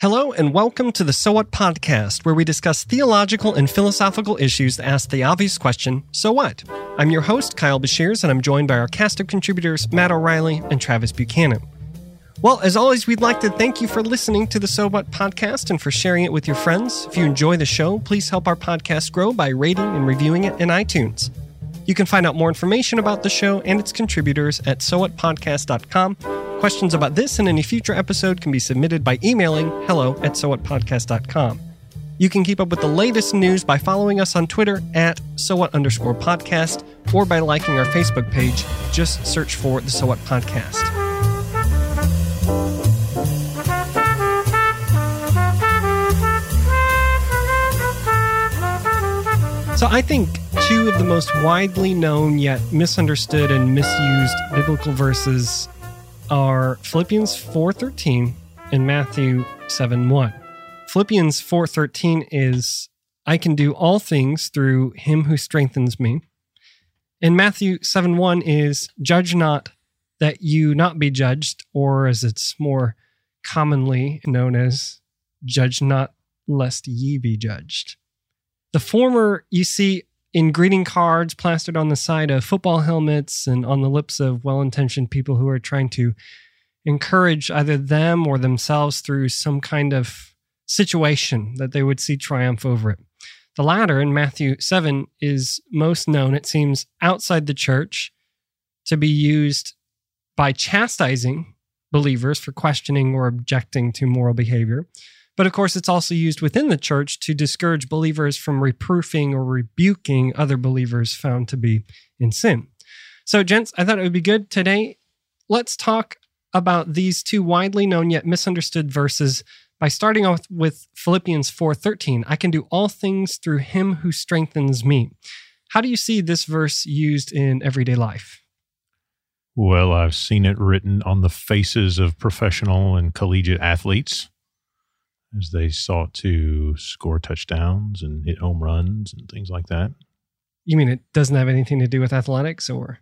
[0.00, 4.78] Hello, and welcome to the So What podcast, where we discuss theological and philosophical issues
[4.78, 6.64] that ask the obvious question So what?
[6.96, 10.62] I'm your host, Kyle Beshears, and I'm joined by our cast of contributors, Matt O'Reilly
[10.70, 11.60] and Travis Buchanan.
[12.40, 15.68] Well, as always, we'd like to thank you for listening to the So What podcast
[15.68, 17.04] and for sharing it with your friends.
[17.04, 20.58] If you enjoy the show, please help our podcast grow by rating and reviewing it
[20.58, 21.28] in iTunes.
[21.84, 26.92] You can find out more information about the show and its contributors at sowhatpodcast.com Questions
[26.92, 31.58] about this and any future episode can be submitted by emailing hello at sowhatpodcast.com.
[32.18, 35.72] You can keep up with the latest news by following us on Twitter at sowhat
[35.72, 38.62] underscore podcast or by liking our Facebook page.
[38.92, 40.76] Just search for the So What Podcast.
[49.78, 50.28] So I think
[50.68, 55.66] two of the most widely known yet misunderstood and misused biblical verses
[56.30, 58.34] are Philippians 4:13
[58.72, 60.32] and Matthew 7:1.
[60.88, 62.88] Philippians 4:13 is
[63.26, 66.22] I can do all things through him who strengthens me.
[67.20, 69.70] And Matthew 7:1 is judge not
[70.20, 72.96] that you not be judged or as it's more
[73.44, 75.00] commonly known as
[75.44, 76.14] judge not
[76.46, 77.96] lest ye be judged.
[78.72, 83.66] The former you see in greeting cards plastered on the side of football helmets and
[83.66, 86.14] on the lips of well intentioned people who are trying to
[86.84, 90.34] encourage either them or themselves through some kind of
[90.66, 92.98] situation that they would see triumph over it.
[93.56, 98.12] The latter in Matthew 7 is most known, it seems, outside the church
[98.86, 99.74] to be used
[100.36, 101.54] by chastising
[101.92, 104.86] believers for questioning or objecting to moral behavior.
[105.36, 109.44] But of course, it's also used within the church to discourage believers from reproofing or
[109.44, 111.84] rebuking other believers found to be
[112.18, 112.68] in sin.
[113.24, 114.98] So, gents, I thought it would be good today.
[115.48, 116.16] Let's talk
[116.52, 119.44] about these two widely known yet misunderstood verses
[119.78, 122.24] by starting off with Philippians 4:13.
[122.26, 125.12] I can do all things through him who strengthens me.
[125.70, 128.42] How do you see this verse used in everyday life?
[129.54, 134.28] Well, I've seen it written on the faces of professional and collegiate athletes
[135.36, 139.92] as they sought to score touchdowns and hit home runs and things like that.
[140.64, 142.98] You mean it doesn't have anything to do with athletics or?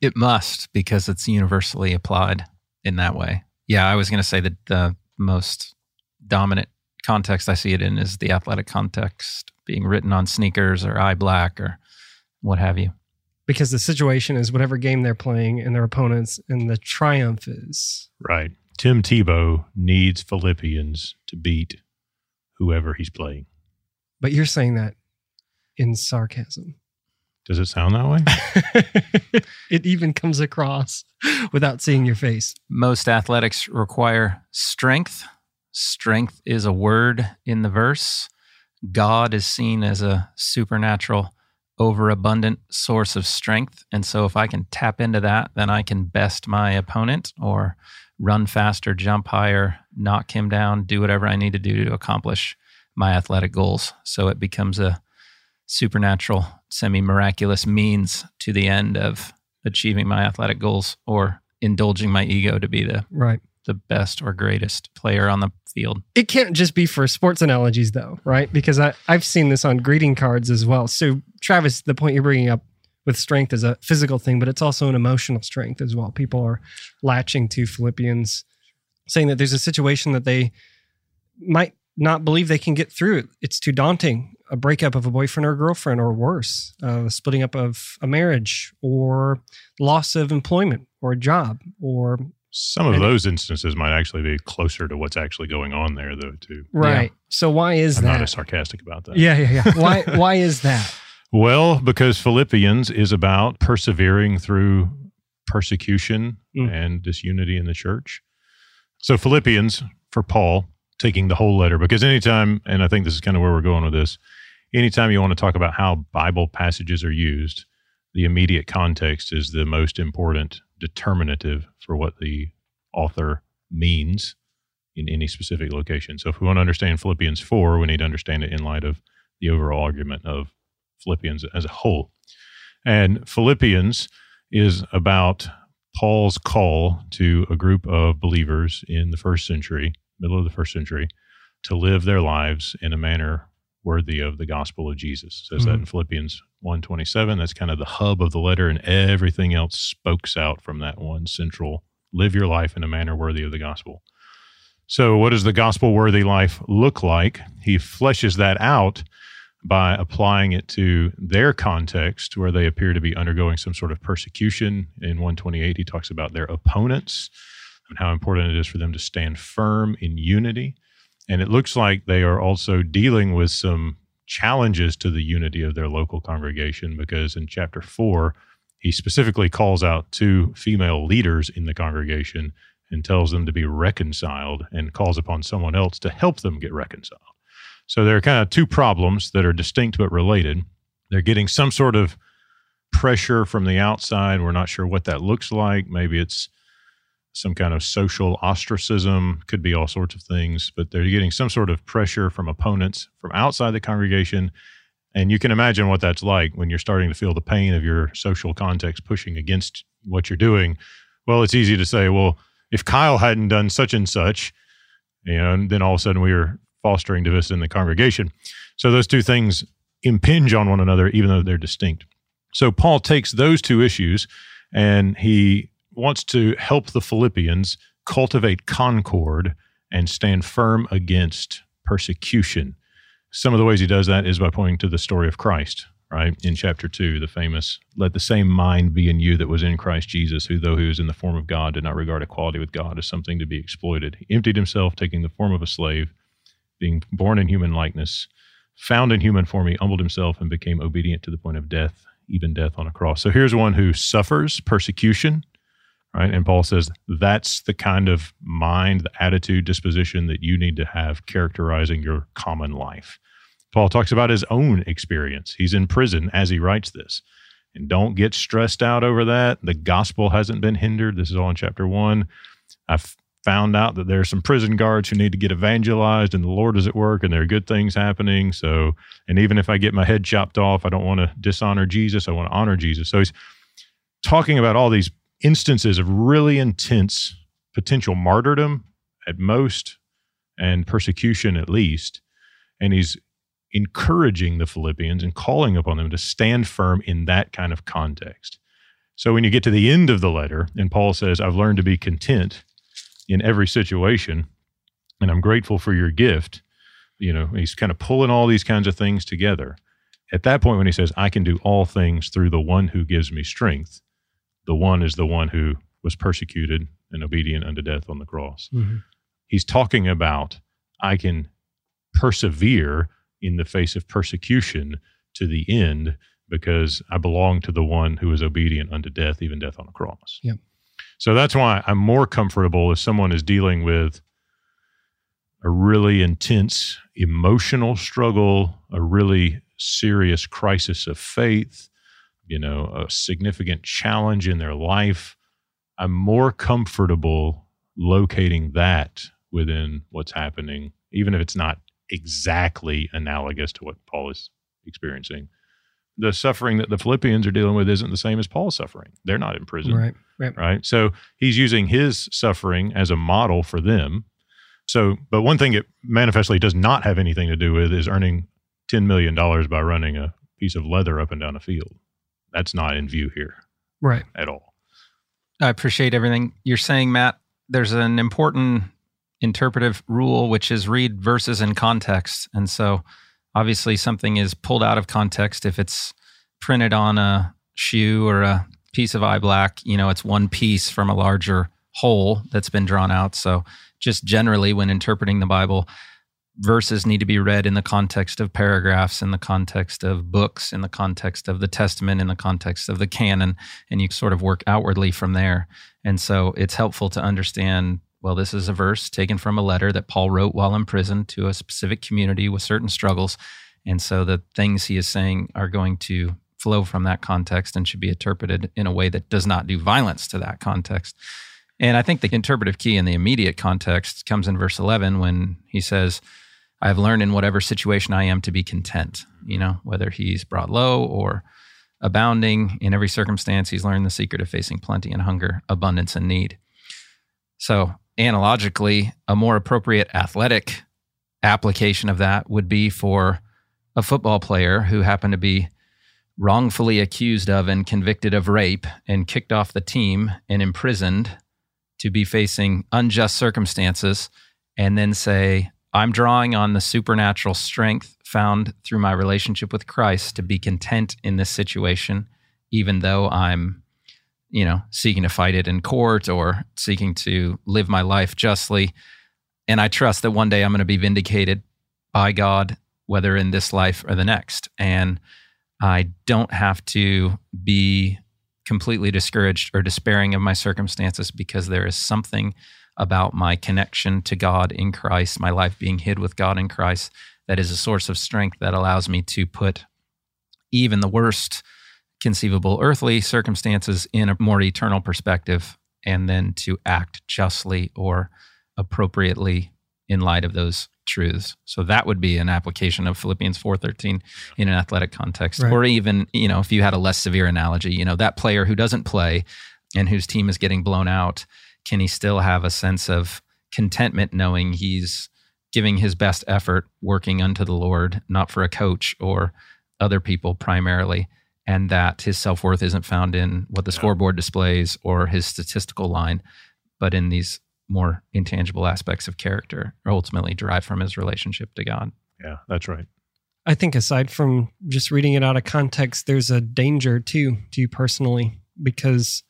[0.00, 2.44] It must because it's universally applied
[2.84, 3.44] in that way.
[3.66, 5.74] Yeah, I was going to say that the most
[6.26, 6.68] dominant
[7.04, 11.14] context I see it in is the athletic context being written on sneakers or eye
[11.14, 11.78] black or
[12.40, 12.92] what have you.
[13.46, 18.10] Because the situation is whatever game they're playing and their opponents, and the triumph is.
[18.20, 18.50] Right.
[18.78, 21.82] Tim Tebow needs Philippians to beat
[22.58, 23.46] whoever he's playing.
[24.20, 24.94] But you're saying that
[25.76, 26.76] in sarcasm.
[27.44, 28.08] Does it sound that
[29.34, 29.42] way?
[29.70, 31.04] it even comes across
[31.52, 32.54] without seeing your face.
[32.68, 35.24] Most athletics require strength.
[35.72, 38.28] Strength is a word in the verse.
[38.92, 41.34] God is seen as a supernatural,
[41.80, 43.84] overabundant source of strength.
[43.90, 47.76] And so, if I can tap into that, then I can best my opponent or
[48.18, 52.56] run faster, jump higher, knock him down, do whatever I need to do to accomplish
[52.96, 53.92] my athletic goals.
[54.04, 55.00] So it becomes a
[55.66, 59.32] supernatural, semi miraculous means to the end of
[59.64, 64.32] achieving my athletic goals or indulging my ego to be the right the best or
[64.32, 66.02] greatest player on the field.
[66.14, 68.50] It can't just be for sports analogies though, right?
[68.50, 70.88] Because I, I've seen this on greeting cards as well.
[70.88, 72.62] So Travis, the point you're bringing up
[73.08, 76.10] with strength as a physical thing, but it's also an emotional strength as well.
[76.10, 76.60] People are
[77.02, 78.44] latching to Philippians,
[79.06, 80.52] saying that there's a situation that they
[81.40, 83.26] might not believe they can get through.
[83.40, 84.34] It's too daunting.
[84.50, 88.74] A breakup of a boyfriend or girlfriend, or worse, uh, splitting up of a marriage,
[88.82, 89.40] or
[89.80, 92.18] loss of employment or a job, or
[92.50, 96.32] some of those instances might actually be closer to what's actually going on there, though.
[96.40, 97.10] Too right.
[97.10, 97.16] Yeah.
[97.30, 98.12] So why is I'm that?
[98.12, 99.16] Not as sarcastic about that.
[99.16, 99.72] Yeah, yeah, yeah.
[99.76, 100.02] why?
[100.02, 100.94] Why is that?
[101.30, 104.90] Well, because Philippians is about persevering through
[105.46, 106.70] persecution mm.
[106.70, 108.22] and disunity in the church.
[108.98, 110.66] So, Philippians for Paul,
[110.98, 113.60] taking the whole letter, because anytime, and I think this is kind of where we're
[113.60, 114.18] going with this,
[114.74, 117.66] anytime you want to talk about how Bible passages are used,
[118.14, 122.48] the immediate context is the most important determinative for what the
[122.94, 124.34] author means
[124.96, 126.18] in any specific location.
[126.18, 128.84] So, if we want to understand Philippians 4, we need to understand it in light
[128.84, 129.02] of
[129.40, 130.52] the overall argument of
[131.02, 132.10] Philippians as a whole.
[132.86, 134.08] And Philippians
[134.50, 135.48] is about
[135.96, 140.72] Paul's call to a group of believers in the first century, middle of the first
[140.72, 141.08] century,
[141.64, 143.48] to live their lives in a manner
[143.84, 145.42] worthy of the gospel of Jesus.
[145.42, 145.70] It says mm-hmm.
[145.70, 147.38] that in Philippians 127.
[147.38, 151.00] That's kind of the hub of the letter, and everything else spokes out from that
[151.00, 154.02] one central live your life in a manner worthy of the gospel.
[154.86, 157.40] So, what does the gospel worthy life look like?
[157.62, 159.02] He fleshes that out
[159.64, 164.00] by applying it to their context where they appear to be undergoing some sort of
[164.00, 164.88] persecution.
[165.02, 167.28] In 128, he talks about their opponents
[167.88, 170.76] and how important it is for them to stand firm in unity.
[171.28, 173.96] And it looks like they are also dealing with some
[174.26, 178.34] challenges to the unity of their local congregation because in chapter 4,
[178.78, 182.52] he specifically calls out two female leaders in the congregation
[182.90, 186.72] and tells them to be reconciled and calls upon someone else to help them get
[186.72, 187.20] reconciled.
[187.88, 190.62] So there are kind of two problems that are distinct but related.
[191.10, 192.16] They're getting some sort of
[192.92, 194.40] pressure from the outside.
[194.40, 195.88] We're not sure what that looks like.
[195.88, 196.48] Maybe it's
[197.32, 201.48] some kind of social ostracism, could be all sorts of things, but they're getting some
[201.48, 204.50] sort of pressure from opponents from outside the congregation.
[205.14, 207.84] And you can imagine what that's like when you're starting to feel the pain of
[207.84, 210.76] your social context pushing against what you're doing.
[211.26, 212.38] Well, it's easy to say, well,
[212.70, 214.52] if Kyle hadn't done such and such,
[215.24, 218.30] you know, and then all of a sudden we are fostering division in the congregation.
[218.76, 219.64] So those two things
[220.02, 222.04] impinge on one another, even though they're distinct.
[222.54, 224.26] So Paul takes those two issues
[224.72, 227.76] and he wants to help the Philippians
[228.06, 229.54] cultivate concord
[229.92, 232.76] and stand firm against persecution.
[233.30, 235.86] Some of the ways he does that is by pointing to the story of Christ,
[236.10, 236.34] right?
[236.42, 239.76] In chapter 2, the famous, let the same mind be in you that was in
[239.76, 242.58] Christ Jesus, who, though he was in the form of God, did not regard equality
[242.58, 244.16] with God as something to be exploited.
[244.18, 246.12] He emptied himself, taking the form of a slave,
[246.78, 248.28] being born in human likeness,
[248.76, 252.04] found in human form, he humbled himself and became obedient to the point of death,
[252.28, 253.22] even death on a cross.
[253.22, 255.44] So here's one who suffers persecution
[256.14, 256.32] right?
[256.32, 256.90] And Paul says
[257.20, 262.26] that's the kind of mind, the attitude, disposition that you need to have characterizing your
[262.34, 263.18] common life.
[263.72, 265.54] Paul talks about his own experience.
[265.56, 267.22] He's in prison as he writes this.
[267.74, 269.58] And don't get stressed out over that.
[269.62, 271.16] The gospel hasn't been hindered.
[271.16, 272.28] This is all in chapter one.
[272.88, 273.14] I've
[273.44, 276.48] found out that there are some prison guards who need to get evangelized and the
[276.48, 278.52] Lord is at work and there are good things happening.
[278.52, 278.92] So,
[279.28, 282.28] and even if I get my head chopped off, I don't want to dishonor Jesus.
[282.28, 283.08] I want to honor Jesus.
[283.08, 283.32] So he's
[284.22, 285.10] talking about all these
[285.42, 287.34] instances of really intense
[287.74, 288.84] potential martyrdom
[289.26, 289.98] at most
[290.58, 292.20] and persecution at least.
[292.80, 293.16] And he's
[293.72, 298.58] encouraging the Philippians and calling upon them to stand firm in that kind of context.
[299.14, 301.76] So when you get to the end of the letter, and Paul says, I've learned
[301.78, 302.64] to be content
[303.28, 304.46] in every situation,
[305.20, 306.62] and I'm grateful for your gift,
[307.18, 309.76] you know, he's kind of pulling all these kinds of things together.
[310.32, 313.04] At that point, when he says, I can do all things through the one who
[313.04, 314.00] gives me strength,
[314.66, 318.68] the one is the one who was persecuted and obedient unto death on the cross.
[318.72, 318.98] Mm-hmm.
[319.46, 320.60] He's talking about
[321.00, 321.48] I can
[322.14, 323.08] persevere
[323.40, 324.96] in the face of persecution
[325.34, 326.16] to the end
[326.48, 329.92] because I belong to the one who is obedient unto death, even death on a
[329.92, 330.40] cross.
[330.42, 330.58] Yep.
[331.18, 334.20] So that's why I'm more comfortable if someone is dealing with
[335.64, 341.88] a really intense emotional struggle, a really serious crisis of faith,
[342.46, 345.36] you know, a significant challenge in their life,
[345.98, 347.66] I'm more comfortable
[347.96, 351.78] locating that within what's happening, even if it's not
[352.10, 354.50] exactly analogous to what Paul is
[354.86, 355.48] experiencing.
[356.18, 359.12] The suffering that the Philippians are dealing with isn't the same as Paul's suffering.
[359.24, 359.94] They're not in prison.
[359.94, 360.14] Right.
[360.38, 360.56] Right.
[360.56, 360.86] Right.
[360.86, 364.24] So he's using his suffering as a model for them.
[364.86, 368.48] So, but one thing it manifestly does not have anything to do with is earning
[368.90, 371.94] $10 million by running a piece of leather up and down a field
[372.52, 373.54] that's not in view here
[374.00, 374.74] right at all
[375.60, 377.38] i appreciate everything you're saying matt
[377.68, 378.82] there's an important
[379.40, 383.02] interpretive rule which is read verses in context and so
[383.54, 386.12] obviously something is pulled out of context if it's
[386.60, 390.90] printed on a shoe or a piece of eye black you know it's one piece
[390.90, 393.64] from a larger whole that's been drawn out so
[394.00, 395.88] just generally when interpreting the bible
[396.58, 400.72] verses need to be read in the context of paragraphs, in the context of books,
[400.72, 403.56] in the context of the Testament, in the context of the canon,
[403.90, 405.68] and you sort of work outwardly from there.
[406.04, 409.92] And so it's helpful to understand well, this is a verse taken from a letter
[409.92, 413.38] that Paul wrote while in prison to a specific community with certain struggles.
[413.86, 417.86] And so the things he is saying are going to flow from that context and
[417.86, 421.16] should be interpreted in a way that does not do violence to that context.
[421.80, 425.56] And I think the interpretive key in the immediate context comes in verse 11 when
[425.66, 426.20] he says,
[426.80, 430.70] I've learned in whatever situation I am to be content, you know, whether he's brought
[430.70, 431.44] low or
[432.00, 436.28] abounding in every circumstance, he's learned the secret of facing plenty and hunger, abundance and
[436.28, 436.58] need.
[437.58, 440.82] So, analogically, a more appropriate athletic
[441.42, 443.40] application of that would be for
[443.96, 445.68] a football player who happened to be
[446.38, 451.36] wrongfully accused of and convicted of rape and kicked off the team and imprisoned
[451.98, 454.30] to be facing unjust circumstances
[454.76, 460.36] and then say, I'm drawing on the supernatural strength found through my relationship with Christ
[460.36, 462.28] to be content in this situation,
[462.70, 463.82] even though I'm,
[464.50, 468.92] you know, seeking to fight it in court or seeking to live my life justly.
[469.66, 471.62] And I trust that one day I'm going to be vindicated
[472.12, 472.76] by God,
[473.06, 474.68] whether in this life or the next.
[474.78, 475.18] And
[475.80, 478.18] I don't have to be
[478.66, 482.54] completely discouraged or despairing of my circumstances because there is something
[482.98, 487.12] about my connection to God in Christ, my life being hid with God in Christ,
[487.46, 489.84] that is a source of strength that allows me to put
[490.72, 491.62] even the worst
[492.20, 498.30] conceivable earthly circumstances in a more eternal perspective and then to act justly or
[498.76, 499.72] appropriately
[500.08, 501.56] in light of those truths.
[501.64, 504.22] So that would be an application of Philippians 4:13
[504.56, 505.72] in an athletic context right.
[505.72, 508.64] or even, you know, if you had a less severe analogy, you know, that player
[508.64, 509.44] who doesn't play
[509.96, 511.46] and whose team is getting blown out,
[511.84, 515.28] can he still have a sense of contentment knowing he's
[515.72, 519.52] giving his best effort working unto the Lord, not for a coach or
[520.00, 521.28] other people primarily,
[521.66, 523.98] and that his self worth isn't found in what the yeah.
[523.98, 526.42] scoreboard displays or his statistical line,
[526.98, 532.12] but in these more intangible aspects of character ultimately derived from his relationship to God.
[532.42, 533.06] Yeah, that's right.
[533.66, 537.82] I think aside from just reading it out of context, there's a danger too to
[537.82, 539.42] you personally because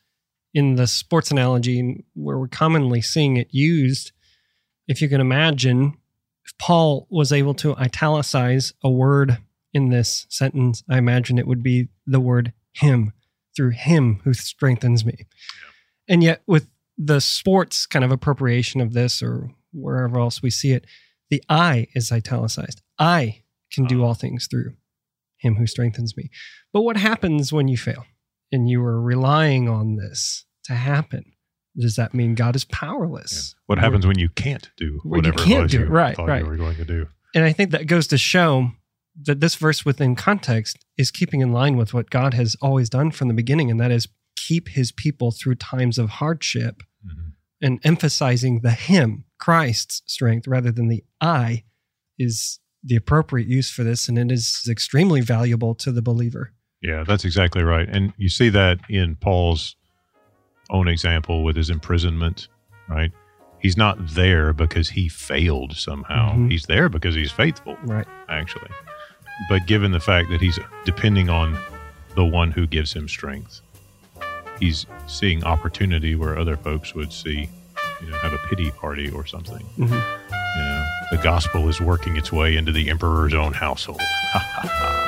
[0.54, 4.12] in the sports analogy where we're commonly seeing it used,
[4.88, 5.97] if you can imagine,
[6.45, 9.38] if Paul was able to italicize a word
[9.73, 13.12] in this sentence, I imagine it would be the word him,
[13.54, 15.14] through him who strengthens me.
[15.18, 15.25] Yeah.
[16.09, 16.68] And yet, with
[16.99, 20.85] the sports kind of appropriation of this or wherever else we see it,
[21.31, 22.83] the I is italicized.
[22.99, 24.09] I can do ah.
[24.09, 24.75] all things through
[25.38, 26.31] him who strengthens me.
[26.73, 28.05] But what happens when you fail
[28.50, 31.25] and you are relying on this to happen?
[31.76, 33.55] Does that mean God is powerless?
[33.55, 33.62] Yeah.
[33.67, 36.28] What happens when you can't do whatever you can't it was do, you right, thought
[36.28, 36.43] right.
[36.43, 37.07] you were going to do?
[37.35, 38.73] And I think that goes to show
[39.26, 43.11] that this verse within context is keeping in line with what God has always done
[43.11, 44.09] from the beginning, and that is
[44.47, 47.30] keep his people through times of hardship mm-hmm.
[47.61, 51.64] and emphasizing the him, Christ's strength, rather than the I,
[52.18, 54.09] is the appropriate use for this.
[54.09, 56.52] And it is extremely valuable to the believer.
[56.80, 57.88] Yeah, that's exactly right.
[57.88, 59.76] And you see that in Paul's
[60.71, 62.49] own example with his imprisonment,
[62.88, 63.11] right?
[63.59, 66.33] He's not there because he failed somehow.
[66.33, 66.50] Mm-hmm.
[66.50, 68.07] He's there because he's faithful, right?
[68.28, 68.71] Actually.
[69.49, 71.59] But given the fact that he's depending on
[72.14, 73.61] the one who gives him strength,
[74.59, 77.49] he's seeing opportunity where other folks would see,
[78.00, 79.65] you know, have a pity party or something.
[79.79, 79.93] Mm-hmm.
[79.93, 84.00] You know, the gospel is working its way into the emperor's own household.